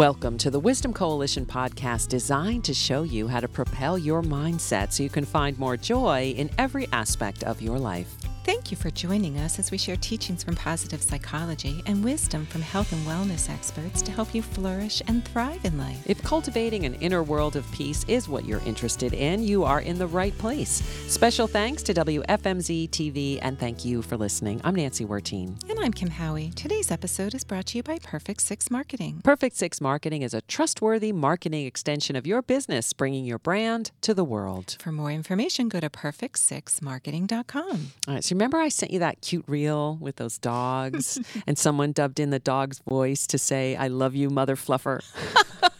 [0.00, 4.94] Welcome to the Wisdom Coalition podcast designed to show you how to propel your mindset
[4.94, 8.16] so you can find more joy in every aspect of your life.
[8.42, 12.62] Thank you for joining us as we share teachings from positive psychology and wisdom from
[12.62, 16.02] health and wellness experts to help you flourish and thrive in life.
[16.06, 19.98] If cultivating an inner world of peace is what you're interested in, you are in
[19.98, 20.82] the right place.
[21.06, 24.58] Special thanks to WFMZ TV and thank you for listening.
[24.64, 25.58] I'm Nancy Wertine.
[25.68, 26.50] And I'm Kim Howie.
[26.56, 29.20] Today's episode is brought to you by Perfect Six Marketing.
[29.22, 34.14] Perfect Six Marketing is a trustworthy marketing extension of your business, bringing your brand to
[34.14, 34.78] the world.
[34.80, 37.92] For more information, go to perfect6marketing.com.
[38.08, 42.20] All right, remember I sent you that cute reel with those dogs and someone dubbed
[42.20, 45.00] in the dog's voice to say, I love you, mother fluffer?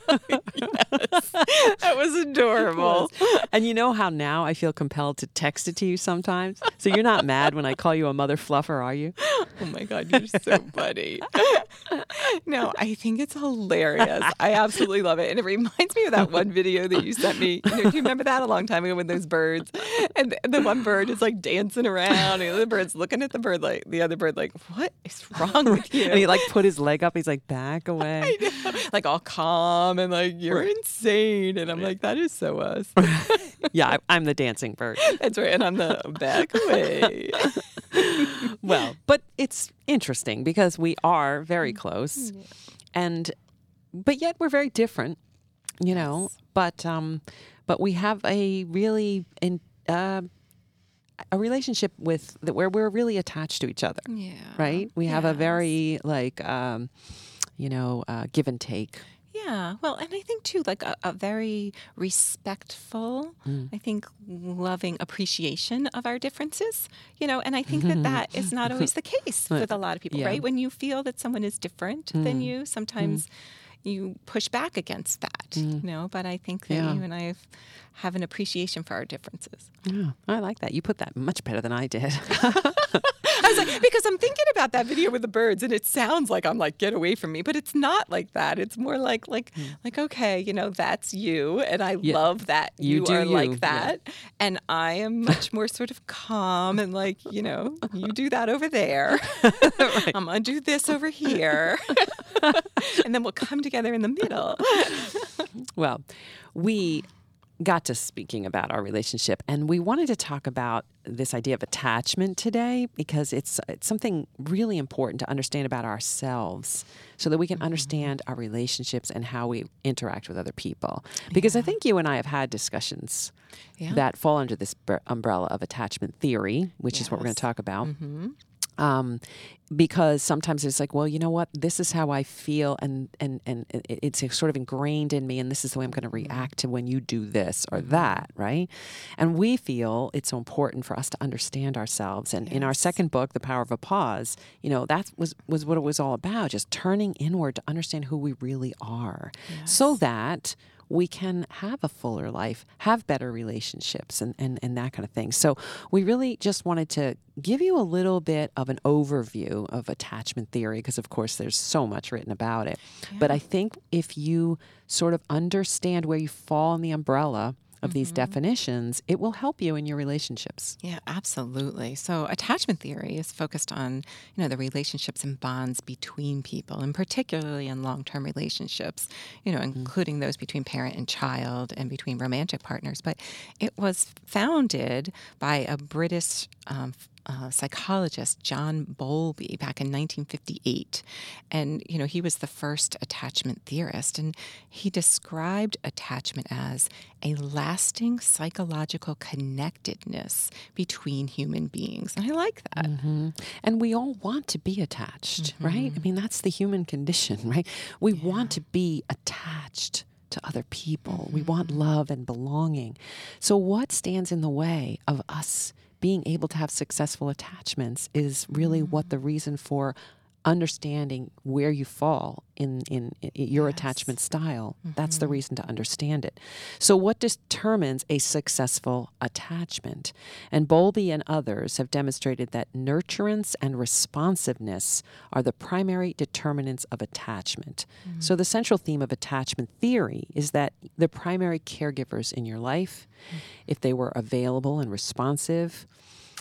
[0.61, 1.31] yes.
[1.81, 3.11] That was adorable.
[3.21, 3.47] Was.
[3.53, 6.61] And you know how now I feel compelled to text it to you sometimes?
[6.79, 9.13] So you're not mad when I call you a mother fluffer, are you?
[9.61, 11.21] Oh my God, you're so funny.
[12.47, 14.25] no, I think it's hilarious.
[14.39, 15.31] I absolutely love it.
[15.31, 17.61] And it reminds me of that one video that you sent me.
[17.65, 19.71] You know, do you remember that a long time ago with those birds?
[20.17, 23.39] And the one bird is like dancing around, and the other bird's looking at the
[23.39, 26.01] bird like the other bird, like, what is wrong with you?
[26.11, 28.37] And he like put his leg up, he's like, back away.
[28.93, 30.77] Like all calm and like, you're right.
[30.77, 31.59] insane.
[31.59, 32.93] And I'm like, that is so us.
[33.73, 34.99] yeah, I'm the dancing bird.
[35.21, 35.53] That's right.
[35.53, 37.31] And I'm the back away.
[38.63, 42.33] well, but it's interesting because we are very close.
[42.95, 43.31] And
[43.93, 45.19] but yet we're very different,
[45.83, 46.23] you know.
[46.23, 46.39] Yes.
[46.55, 47.21] But um
[47.67, 50.23] but we have a really in uh,
[51.31, 54.03] a relationship with where we're really attached to each other.
[54.09, 54.35] Yeah.
[54.59, 54.91] Right?
[54.95, 55.15] We yes.
[55.15, 56.91] have a very like um
[57.61, 59.01] you know, uh, give and take.
[59.33, 63.69] Yeah, well, and I think too, like a, a very respectful, mm.
[63.73, 68.53] I think loving appreciation of our differences, you know, and I think that that is
[68.53, 70.27] not always the case with a lot of people, yeah.
[70.27, 70.43] right?
[70.43, 72.25] When you feel that someone is different mm.
[72.25, 73.27] than you, sometimes.
[73.27, 73.31] Mm
[73.83, 75.83] you push back against that, mm.
[75.83, 76.09] you know.
[76.11, 76.93] But I think that yeah.
[76.93, 77.39] you and I have,
[77.95, 79.71] have, an appreciation for our differences.
[79.85, 80.75] Yeah, I like that.
[80.75, 82.13] You put that much better than I did.
[83.43, 86.31] I was like, because I'm thinking about that video with the birds, and it sounds
[86.31, 88.59] like I'm like, get away from me, but it's not like that.
[88.59, 89.77] It's more like, like, mm.
[89.83, 92.15] like, okay, you know, that's you, and I yeah.
[92.15, 93.31] love that you, you are you.
[93.31, 94.13] like that, yeah.
[94.41, 98.49] and I am much more sort of calm and like, you know, you do that
[98.49, 99.19] over there.
[99.43, 100.13] right.
[100.15, 101.79] I'm gonna do this over here,
[103.05, 104.59] and then we'll come together in the middle.
[105.77, 106.03] well,
[106.55, 107.03] we
[107.63, 111.63] got to speaking about our relationship and we wanted to talk about this idea of
[111.63, 116.85] attachment today because it's it's something really important to understand about ourselves
[117.19, 117.65] so that we can mm-hmm.
[117.65, 121.59] understand our relationships and how we interact with other people because yeah.
[121.59, 123.31] I think you and I have had discussions
[123.77, 123.93] yeah.
[123.95, 124.75] that fall under this
[125.07, 127.03] umbrella of attachment theory which yes.
[127.03, 128.29] is what we're going to talk about mm-hmm.
[128.79, 129.21] Um,
[129.75, 133.41] because sometimes it's like, well, you know what, this is how I feel, and and
[133.47, 136.09] and it's sort of ingrained in me, and this is the way I'm going to
[136.09, 136.33] mm-hmm.
[136.33, 137.91] react to when you do this or mm-hmm.
[137.91, 138.69] that, right?
[139.17, 142.35] And we feel it's so important for us to understand ourselves.
[142.35, 142.57] And yes.
[142.57, 145.77] in our second book, The Power of a Pause, you know, that was was what
[145.77, 149.73] it was all about, just turning inward to understand who we really are, yes.
[149.73, 150.57] so that
[150.91, 155.11] we can have a fuller life, have better relationships, and, and, and that kind of
[155.11, 155.33] thing.
[155.33, 155.57] So,
[155.91, 160.51] we really just wanted to give you a little bit of an overview of attachment
[160.51, 162.79] theory because, of course, there's so much written about it.
[163.13, 163.19] Yeah.
[163.21, 167.91] But I think if you sort of understand where you fall in the umbrella, of
[167.91, 167.99] mm-hmm.
[167.99, 170.77] these definitions, it will help you in your relationships.
[170.81, 171.95] Yeah, absolutely.
[171.95, 174.05] So attachment theory is focused on,
[174.37, 179.09] you know, the relationships and bonds between people, and particularly in long-term relationships,
[179.45, 179.79] you know, mm-hmm.
[179.79, 180.23] including mm-hmm.
[180.23, 183.01] those between parent and child and between romantic partners.
[183.01, 183.17] But
[183.59, 186.95] it was founded by a British um,
[187.27, 191.03] uh, psychologist John Bowlby back in 1958,
[191.51, 194.37] and you know he was the first attachment theorist, and
[194.69, 196.89] he described attachment as
[197.23, 202.15] a lasting psychological connectedness between human beings.
[202.17, 202.87] And I like that.
[202.87, 203.31] Mm-hmm.
[203.63, 205.65] And we all want to be attached, mm-hmm.
[205.65, 205.93] right?
[205.95, 207.67] I mean, that's the human condition, right?
[208.01, 208.25] We yeah.
[208.25, 211.25] want to be attached to other people.
[211.27, 211.35] Mm-hmm.
[211.35, 211.81] We want mm-hmm.
[211.81, 212.97] love and belonging.
[213.39, 218.47] So, what stands in the way of us being able to have successful attachments is
[218.49, 219.95] really what the reason for
[220.45, 223.79] understanding where you fall in, in, in your yes.
[223.79, 224.77] attachment style.
[224.81, 224.93] Mm-hmm.
[224.97, 225.33] That's the mm-hmm.
[225.33, 226.39] reason to understand it.
[226.79, 230.13] So, what determines a successful attachment?
[230.51, 235.03] And Bowlby and others have demonstrated that nurturance and responsiveness
[235.33, 237.87] are the primary determinants of attachment.
[238.09, 238.21] Mm-hmm.
[238.21, 243.07] So, the central theme of attachment theory is that the primary caregivers in your life,
[243.29, 243.39] mm-hmm.
[243.67, 245.87] if they were available and responsive,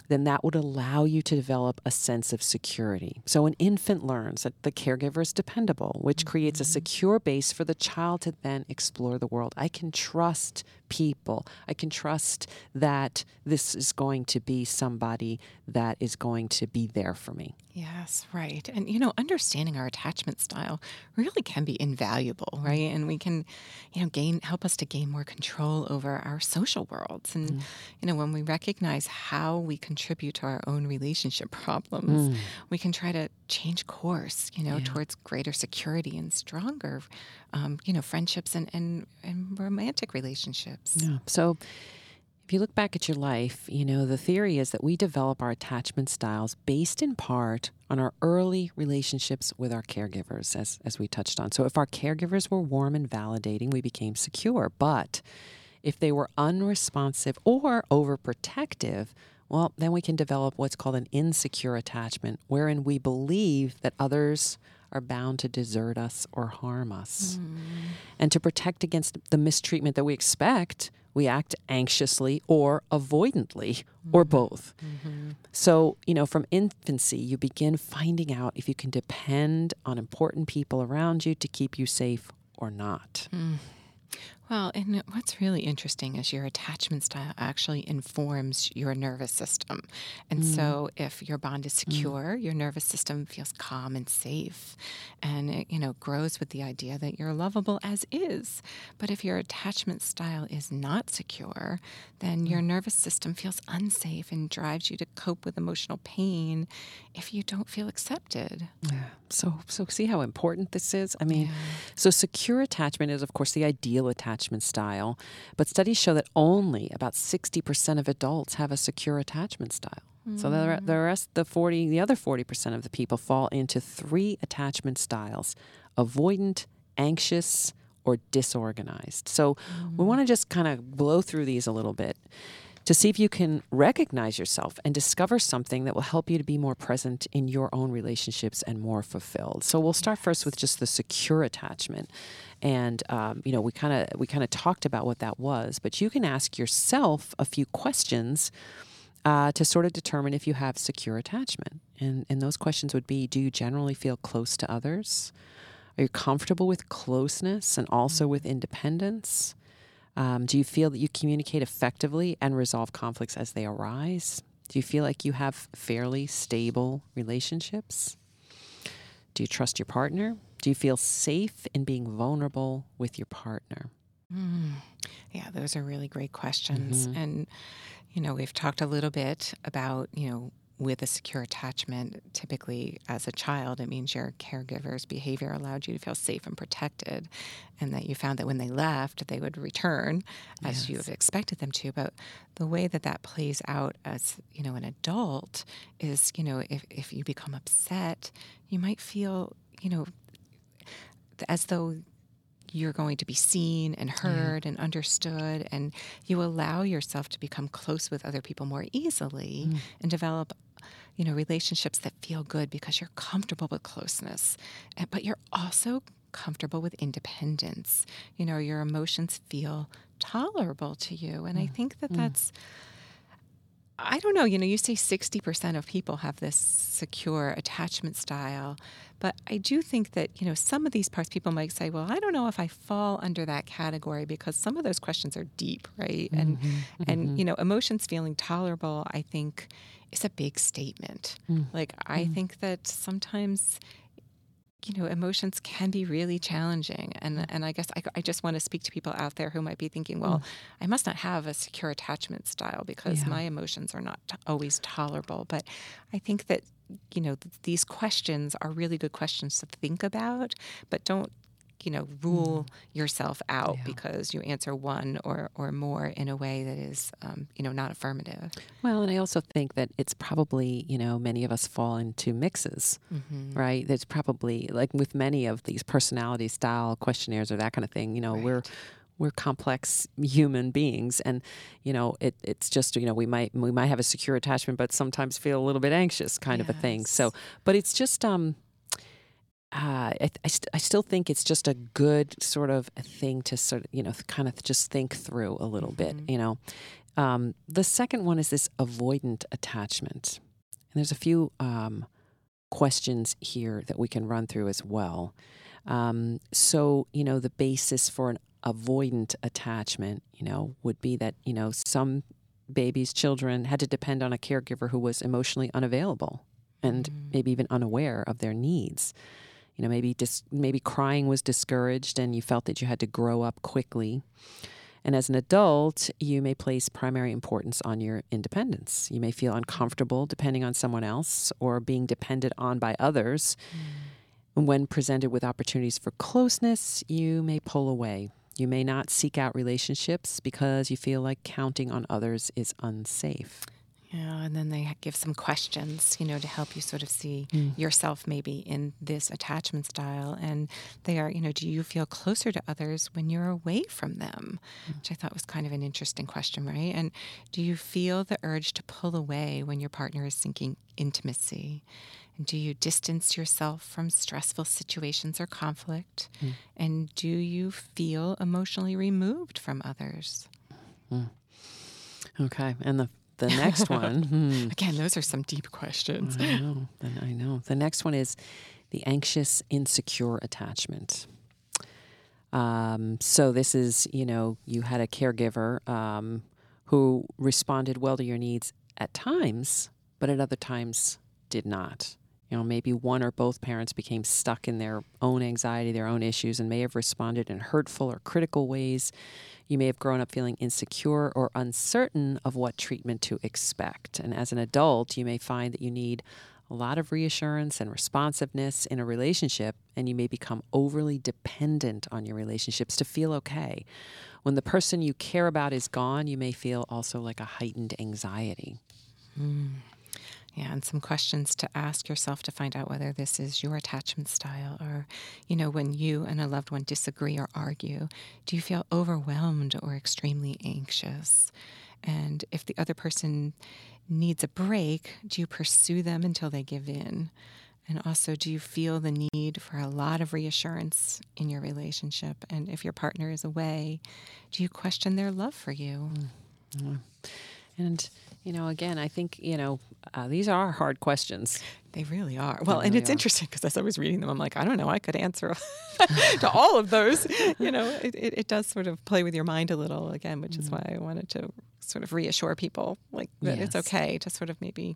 [0.07, 3.21] then that would allow you to develop a sense of security.
[3.25, 6.29] So, an infant learns that the caregiver is dependable, which mm-hmm.
[6.29, 6.71] creates a mm-hmm.
[6.71, 9.53] secure base for the child to then explore the world.
[9.57, 11.45] I can trust people.
[11.67, 16.87] I can trust that this is going to be somebody that is going to be
[16.87, 17.55] there for me.
[17.73, 18.67] Yes, right.
[18.73, 20.81] And, you know, understanding our attachment style
[21.15, 22.91] really can be invaluable, right?
[22.91, 23.45] And we can,
[23.93, 27.35] you know, gain, help us to gain more control over our social worlds.
[27.35, 27.61] And, mm.
[28.01, 32.39] you know, when we recognize how we contribute to our own relationship problems, mm.
[32.69, 34.83] we can try to change course, you know, yeah.
[34.83, 37.01] towards greater security and stronger,
[37.53, 40.97] um, you know, friendships and, and, and romantic relationships.
[40.97, 41.17] Yeah.
[41.25, 41.57] So,
[42.45, 45.39] if you look back at your life, you know, the theory is that we develop
[45.39, 50.97] our attachment styles based in part on our early relationships with our caregivers, as, as
[50.97, 51.51] we touched on.
[51.51, 54.71] So if our caregivers were warm and validating, we became secure.
[54.79, 55.21] But
[55.83, 59.09] if they were unresponsive or overprotective,
[59.49, 64.57] well, then we can develop what's called an insecure attachment, wherein we believe that others
[64.91, 67.37] are bound to desert us or harm us.
[67.39, 67.57] Mm.
[68.17, 74.15] And to protect against the mistreatment that we expect, we act anxiously or avoidantly mm-hmm.
[74.15, 74.73] or both.
[74.83, 75.31] Mm-hmm.
[75.51, 80.47] So, you know, from infancy, you begin finding out if you can depend on important
[80.47, 83.27] people around you to keep you safe or not.
[83.33, 83.55] Mm.
[84.49, 89.83] Well, and what's really interesting is your attachment style actually informs your nervous system.
[90.31, 90.55] And mm.
[90.55, 91.77] so if your bond is mm.
[91.77, 92.43] secure, mm.
[92.43, 94.75] your nervous system feels calm and safe.
[95.21, 98.63] And it, you know, grows with the idea that you're lovable as is.
[98.97, 101.79] But if your attachment style is not secure,
[102.17, 102.49] then mm.
[102.49, 106.67] your nervous system feels unsafe and drives you to cope with emotional pain
[107.13, 108.67] if you don't feel accepted.
[108.81, 109.03] Yeah.
[109.29, 111.15] So so see how important this is?
[111.21, 111.53] I mean, yeah.
[111.93, 115.19] so secure attachment is of course the ideal attachment attachment style,
[115.57, 120.03] but studies show that only about 60% of adults have a secure attachment style.
[120.27, 120.39] Mm.
[120.39, 124.37] So the, the rest, the 40, the other 40% of the people fall into three
[124.41, 125.55] attachment styles:
[125.97, 126.65] avoidant,
[126.97, 127.73] anxious,
[128.05, 129.27] or disorganized.
[129.27, 129.97] So mm.
[129.97, 132.17] we want to just kind of blow through these a little bit
[132.89, 136.43] to see if you can recognize yourself and discover something that will help you to
[136.43, 139.63] be more present in your own relationships and more fulfilled.
[139.63, 142.09] So we'll start first with just the secure attachment,
[142.63, 145.77] and um, you know we kind of we kind of talked about what that was,
[145.77, 148.51] but you can ask yourself a few questions.
[149.25, 151.81] Uh, to sort of determine if you have secure attachment.
[151.99, 155.33] And, and those questions would be Do you generally feel close to others?
[155.97, 159.55] Are you comfortable with closeness and also with independence?
[160.19, 164.43] Um, do you feel that you communicate effectively and resolve conflicts as they arise?
[164.67, 168.17] Do you feel like you have fairly stable relationships?
[169.33, 170.35] Do you trust your partner?
[170.61, 173.89] Do you feel safe in being vulnerable with your partner?
[174.31, 174.73] Mm.
[175.31, 177.07] Yeah, those are really great questions.
[177.07, 177.17] Mm-hmm.
[177.17, 177.47] And,
[178.11, 182.99] you know, we've talked a little bit about, you know, with a secure attachment, typically
[183.09, 187.27] as a child, it means your caregiver's behavior allowed you to feel safe and protected,
[187.81, 190.23] and that you found that when they left, they would return
[190.63, 190.89] as yes.
[190.89, 191.91] you have expected them to.
[191.91, 192.13] But
[192.55, 195.65] the way that that plays out as you know an adult
[195.99, 198.31] is, you know, if if you become upset,
[198.69, 200.07] you might feel, you know,
[201.49, 201.95] as though
[202.71, 204.69] you're going to be seen and heard yeah.
[204.69, 205.91] and understood, and
[206.25, 209.77] you allow yourself to become close with other people more easily mm.
[210.01, 210.53] and develop
[211.15, 214.57] you know, relationships that feel good because you're comfortable with closeness,
[215.11, 218.05] but you're also comfortable with independence.
[218.37, 221.45] You know, your emotions feel tolerable to you.
[221.45, 221.63] And mm.
[221.63, 222.17] I think that mm.
[222.17, 222.51] that's,
[224.01, 228.77] I don't know, you know, you say 60% of people have this secure attachment style,
[229.19, 232.07] but I do think that, you know, some of these parts people might say, well,
[232.09, 235.45] I don't know if I fall under that category because some of those questions are
[235.57, 236.29] deep, right?
[236.31, 236.39] Mm-hmm.
[236.39, 237.03] And, mm-hmm.
[237.07, 239.67] and, you know, emotions feeling tolerable, I think,
[240.11, 241.37] is a big statement.
[241.49, 241.65] Mm.
[241.73, 242.33] Like, I mm.
[242.33, 243.79] think that sometimes
[244.85, 248.55] you know emotions can be really challenging and and i guess i, I just want
[248.55, 250.43] to speak to people out there who might be thinking well mm.
[250.81, 253.29] i must not have a secure attachment style because yeah.
[253.29, 255.63] my emotions are not t- always tolerable but
[256.13, 256.61] i think that
[257.13, 260.55] you know th- these questions are really good questions to think about
[260.89, 261.31] but don't
[261.85, 262.97] you know, rule mm.
[262.97, 263.83] yourself out yeah.
[263.85, 267.71] because you answer one or, or more in a way that is, um, you know,
[267.71, 268.51] not affirmative.
[268.81, 272.33] Well, and I also think that it's probably, you know, many of us fall into
[272.33, 273.53] mixes, mm-hmm.
[273.53, 273.87] right?
[273.87, 278.15] There's probably, like with many of these personality style questionnaires or that kind of thing,
[278.15, 278.43] you know, right.
[278.43, 278.63] we're,
[279.19, 281.41] we're complex human beings and
[281.83, 284.77] you know it, it's just you know we might we might have a secure attachment
[284.77, 286.69] but sometimes feel a little bit anxious kind yes.
[286.69, 287.31] of a thing so
[287.65, 288.55] but it's just um
[289.71, 293.43] uh, I, I, st- I, still think it's just a good sort of a thing
[293.43, 296.17] to sort of, you know, kind of just think through a little mm-hmm.
[296.17, 296.57] bit, you know.
[297.17, 300.39] Um, the second one is this avoidant attachment.
[300.71, 302.05] And there's a few um,
[302.71, 305.35] questions here that we can run through as well.
[305.85, 311.35] Um, so, you know, the basis for an avoidant attachment, you know, would be that,
[311.43, 312.23] you know, some
[312.71, 316.45] babies, children had to depend on a caregiver who was emotionally unavailable
[316.81, 317.33] and mm.
[317.33, 319.13] maybe even unaware of their needs.
[319.79, 323.07] You know, maybe dis- maybe crying was discouraged and you felt that you had to
[323.07, 324.21] grow up quickly.
[325.05, 329.07] And as an adult, you may place primary importance on your independence.
[329.09, 333.55] You may feel uncomfortable depending on someone else or being depended on by others.
[334.57, 334.65] Mm.
[334.65, 338.31] When presented with opportunities for closeness, you may pull away.
[338.57, 343.61] You may not seek out relationships because you feel like counting on others is unsafe.
[344.11, 347.47] Yeah, and then they give some questions, you know, to help you sort of see
[347.51, 347.77] mm.
[347.77, 350.35] yourself maybe in this attachment style.
[350.41, 350.67] And
[351.03, 354.59] they are, you know, do you feel closer to others when you're away from them?
[354.89, 354.95] Mm.
[354.97, 356.91] Which I thought was kind of an interesting question, right?
[356.95, 357.11] And
[357.51, 361.83] do you feel the urge to pull away when your partner is seeking intimacy?
[362.35, 366.29] And do you distance yourself from stressful situations or conflict?
[366.41, 366.53] Mm.
[366.75, 370.47] And do you feel emotionally removed from others?
[371.11, 371.29] Mm.
[372.39, 372.75] Okay.
[372.81, 373.09] And the
[373.39, 374.23] the next one.
[374.29, 374.67] Hmm.
[374.71, 376.37] Again, those are some deep questions.
[376.39, 376.87] I know.
[377.21, 377.61] I know.
[377.65, 378.35] The next one is
[378.91, 381.25] the anxious, insecure attachment.
[382.51, 386.43] Um, so this is, you know, you had a caregiver um,
[386.85, 391.19] who responded well to your needs at times, but at other times
[391.49, 392.15] did not.
[392.49, 396.23] You know, maybe one or both parents became stuck in their own anxiety, their own
[396.23, 399.11] issues, and may have responded in hurtful or critical ways.
[399.69, 404.19] You may have grown up feeling insecure or uncertain of what treatment to expect.
[404.19, 406.23] And as an adult, you may find that you need
[406.71, 412.07] a lot of reassurance and responsiveness in a relationship, and you may become overly dependent
[412.11, 413.85] on your relationships to feel okay.
[414.43, 417.93] When the person you care about is gone, you may feel also like a heightened
[417.99, 418.79] anxiety.
[419.39, 419.69] Mm.
[420.55, 424.27] Yeah, and some questions to ask yourself to find out whether this is your attachment
[424.27, 425.07] style or,
[425.47, 428.09] you know, when you and a loved one disagree or argue,
[428.45, 431.51] do you feel overwhelmed or extremely anxious?
[432.03, 433.53] And if the other person
[434.09, 437.29] needs a break, do you pursue them until they give in?
[437.87, 442.45] And also, do you feel the need for a lot of reassurance in your relationship?
[442.49, 443.99] And if your partner is away,
[444.51, 446.11] do you question their love for you?
[446.77, 446.95] Mm-hmm.
[447.79, 448.07] And
[448.43, 449.79] you know, again, I think, you know,
[450.13, 451.61] uh, these are hard questions.
[451.91, 452.59] They really are.
[452.63, 453.13] Well, really and it's are.
[453.13, 455.55] interesting because as I was reading them, I'm like, I don't know, I could answer
[456.39, 457.27] to all of those.
[457.59, 460.39] You know, it, it, it, does sort of play with your mind a little again,
[460.39, 460.61] which mm-hmm.
[460.61, 463.67] is why I wanted to sort of reassure people like that yes.
[463.67, 464.95] it's okay to sort of maybe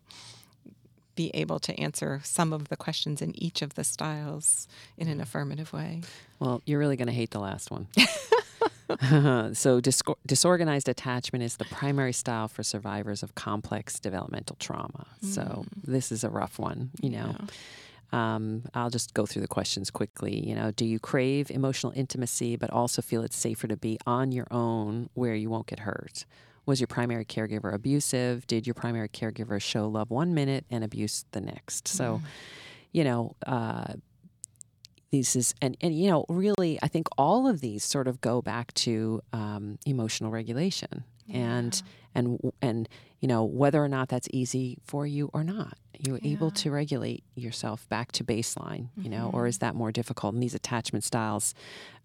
[1.14, 5.20] be able to answer some of the questions in each of the styles in an
[5.20, 6.02] affirmative way.
[6.38, 7.88] Well, you're really going to hate the last one.
[9.54, 15.06] so, dis- disorganized attachment is the primary style for survivors of complex developmental trauma.
[15.24, 15.28] Mm.
[15.28, 17.36] So, this is a rough one, you know.
[17.38, 17.46] Yeah.
[18.12, 20.46] Um, I'll just go through the questions quickly.
[20.46, 24.30] You know, do you crave emotional intimacy, but also feel it's safer to be on
[24.30, 26.24] your own where you won't get hurt?
[26.66, 28.46] Was your primary caregiver abusive?
[28.46, 31.88] Did your primary caregiver show love one minute and abuse the next?
[31.88, 32.28] So, mm.
[32.92, 33.94] you know, uh,
[35.14, 38.42] these is and, and you know really i think all of these sort of go
[38.42, 41.36] back to um, emotional regulation yeah.
[41.36, 41.82] and
[42.14, 42.88] and and
[43.20, 46.32] you know whether or not that's easy for you or not you're yeah.
[46.32, 49.12] able to regulate yourself back to baseline you mm-hmm.
[49.12, 49.66] know or is mm-hmm.
[49.66, 51.54] that more difficult and these attachment styles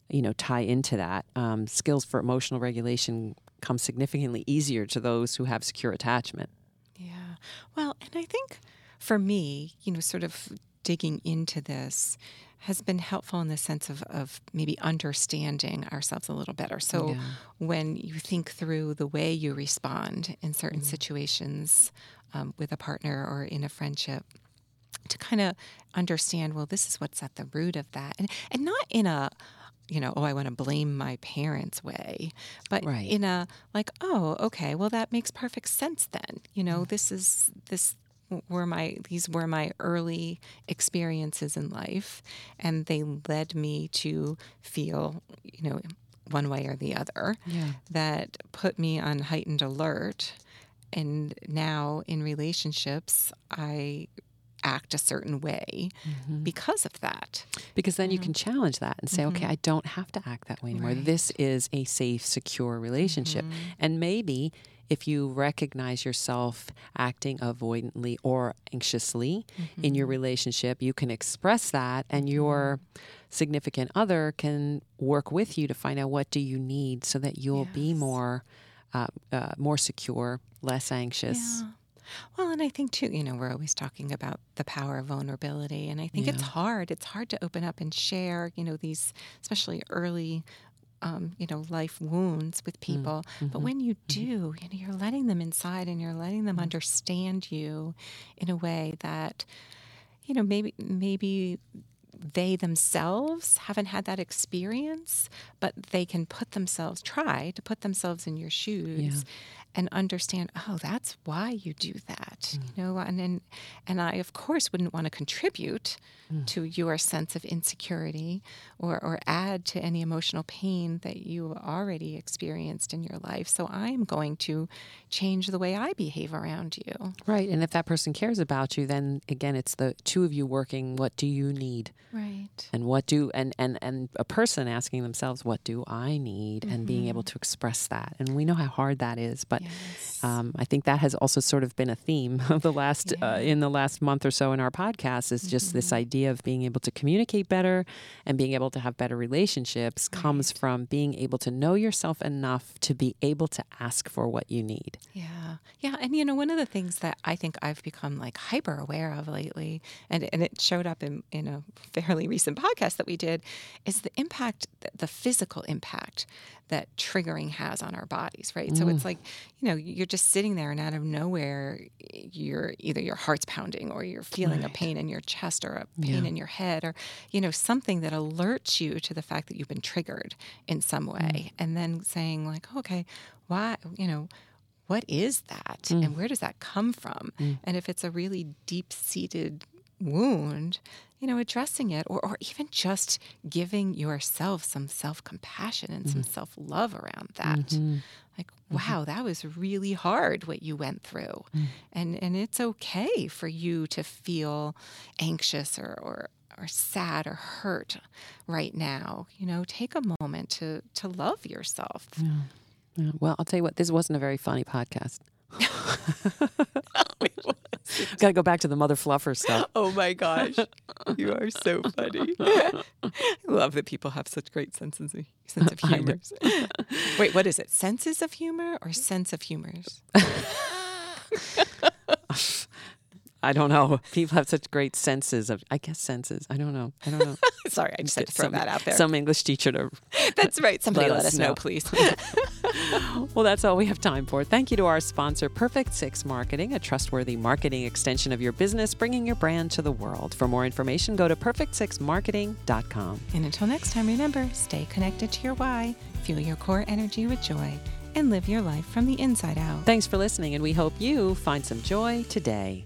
[0.10, 5.36] you know tie into that um, skills for emotional regulation come significantly easier to those
[5.36, 6.50] who have secure attachment
[6.96, 7.36] yeah
[7.76, 8.60] well and i think
[9.00, 10.50] for me you know sort of
[10.84, 12.18] digging into this
[12.60, 16.80] has been helpful in the sense of, of maybe understanding ourselves a little better.
[16.80, 17.22] So yeah.
[17.58, 21.92] when you think through the way you respond in certain mm situations
[22.34, 24.24] um, with a partner or in a friendship,
[25.08, 25.56] to kind of
[25.96, 28.16] understand, well, this is what's at the root of that.
[28.20, 29.30] And, and not in a,
[29.88, 32.32] you know, oh, I want to blame my parents way,
[32.70, 33.08] but right.
[33.08, 36.42] in a like, oh, okay, well, that makes perfect sense then.
[36.54, 37.96] You know, mm this is this
[38.48, 42.22] were my these were my early experiences in life
[42.60, 45.82] and they led me to feel you know
[46.32, 47.72] one way or the other yeah.
[47.90, 50.34] that put me on heightened alert
[50.94, 54.08] and now in relationships i
[54.64, 56.44] act a certain way mm-hmm.
[56.44, 57.46] because of that.
[57.76, 59.36] Because then you can challenge that and say, mm-hmm.
[59.36, 60.90] okay, I don't have to act that way anymore.
[60.90, 61.06] Right.
[61.06, 63.46] This is a safe, secure relationship.
[63.46, 63.80] Mm-hmm.
[63.80, 64.52] And maybe
[64.90, 69.84] if you recognize yourself acting avoidantly or anxiously mm-hmm.
[69.86, 70.12] in your mm-hmm.
[70.12, 73.04] relationship, you can express that and your mm-hmm.
[73.30, 77.38] significant other can work with you to find out what do you need so that
[77.38, 77.76] you'll yes.
[77.76, 78.44] be more
[78.94, 81.62] uh, uh, more secure, less anxious.
[81.62, 81.70] Yeah.
[82.38, 85.90] Well, and I think too, you know, we're always talking about the power of vulnerability.
[85.90, 86.50] And I think it's Yeah.
[86.50, 86.92] hard.
[86.92, 90.44] It's hard to open up and share, you know, these, especially early,
[91.02, 93.24] um, you know, life wounds with mm, people.
[93.40, 94.08] But mm-hmm, when you mm-hmm.
[94.08, 96.62] do, you know, you're letting them inside and you're letting them mm.
[96.62, 97.94] understand you
[98.38, 99.46] in a way that,
[100.26, 101.60] you know, maybe, maybe
[102.34, 108.28] they themselves haven't had that experience, but they can put themselves, try to put themselves
[108.28, 109.24] in your shoes
[109.76, 112.58] and understand, oh, that's why you do that.
[112.58, 112.78] You mm.
[112.78, 113.42] know, and, and
[113.88, 115.98] and I of course wouldn't want to contribute
[116.34, 116.46] mm.
[116.48, 118.42] to your sense of insecurity
[118.80, 123.48] or, or add to any emotional pain that you already experienced in your life.
[123.48, 124.68] So I am going to
[125.10, 127.14] change the way I behave around you.
[127.28, 127.48] Right.
[127.48, 130.96] And if that person cares about you, then again, it's the two of you working.
[130.96, 131.92] What do you need?
[132.12, 132.50] Right.
[132.74, 136.66] And what do, and, and, and a person asking themselves, what do I need?
[136.66, 137.34] And being able mm-hmm.
[137.34, 138.16] to express that.
[138.18, 139.44] And we know how hard that is.
[139.44, 140.24] But Yes.
[140.24, 143.40] um, I think that has also sort of been a theme of the last, uh,
[143.42, 146.64] in the last month or so in our podcast is just this idea of being
[146.64, 147.86] able to communicate better
[148.26, 152.74] and being able to have better relationships comes from being able to know yourself enough
[152.82, 154.98] to be able to ask for what you need.
[155.14, 155.56] Yeah.
[155.80, 155.96] Yeah.
[156.02, 159.14] And you know, one of the things that I think I've become like hyper aware
[159.14, 161.64] of lately, and, and it showed up in, in a
[161.94, 163.42] fairly recent podcast that we did,
[163.86, 166.26] is the impact, the physical impact
[166.70, 168.76] that triggering has on our bodies, right?
[168.76, 169.06] So it's mm.
[169.06, 169.18] like,
[169.60, 173.92] you know, you're just sitting there and out of nowhere, you're either your heart's pounding
[173.92, 176.96] or you're feeling a pain in your chest or a pain in your head or,
[177.32, 180.36] you know, something that alerts you to the fact that you've been triggered
[180.68, 181.20] in some way.
[181.20, 181.52] Mm.
[181.60, 183.06] And then saying, like, okay,
[183.48, 184.30] why, you know,
[184.88, 186.16] what is that and mm.
[186.16, 187.32] where does that come from?
[187.64, 189.66] And if it's a really deep seated
[190.02, 190.80] wound
[191.20, 196.32] you know addressing it or, or even just giving yourself some self-compassion and some mm-hmm.
[196.32, 197.68] self-love around that.
[197.68, 197.98] Mm-hmm.
[198.38, 198.76] Like mm-hmm.
[198.76, 201.44] wow that was really hard what you went through.
[201.56, 201.66] Mm.
[201.92, 204.76] And and it's okay for you to feel
[205.20, 207.98] anxious or or or sad or hurt
[208.48, 209.28] right now.
[209.38, 212.08] You know take a moment to to love yourself.
[212.18, 215.20] Yeah, well, I'll tell you what, this wasn't a very funny podcast.
[218.20, 219.68] to go back to the mother fluffer stuff.
[219.76, 220.56] Oh my gosh.
[221.16, 222.36] You are so funny.
[222.40, 222.84] I
[223.48, 226.20] love that people have such great senses of, sense of humor.
[227.18, 227.70] Wait, what is it?
[227.70, 230.02] Senses of humor or sense of humors?
[233.42, 234.00] I don't know.
[234.12, 236.46] People have such great senses of, I guess, senses.
[236.50, 236.94] I don't know.
[237.06, 237.36] I don't know.
[237.68, 238.96] Sorry, I just had to throw Some- that out there.
[238.96, 239.90] Some English teacher to.
[240.36, 240.82] That's right.
[240.84, 241.56] Somebody Let let, us know, know.
[241.56, 241.86] please.
[243.34, 244.44] Well, that's all we have time for.
[244.44, 248.94] Thank you to our sponsor, Perfect Six Marketing, a trustworthy marketing extension of your business,
[248.94, 250.34] bringing your brand to the world.
[250.34, 253.20] For more information, go to perfect6marketing.com.
[253.34, 257.42] and until next time, remember stay connected to your why, fuel your core energy with
[257.42, 257.74] joy,
[258.16, 259.86] and live your life from the inside out.
[259.86, 262.86] Thanks for listening, and we hope you find some joy today.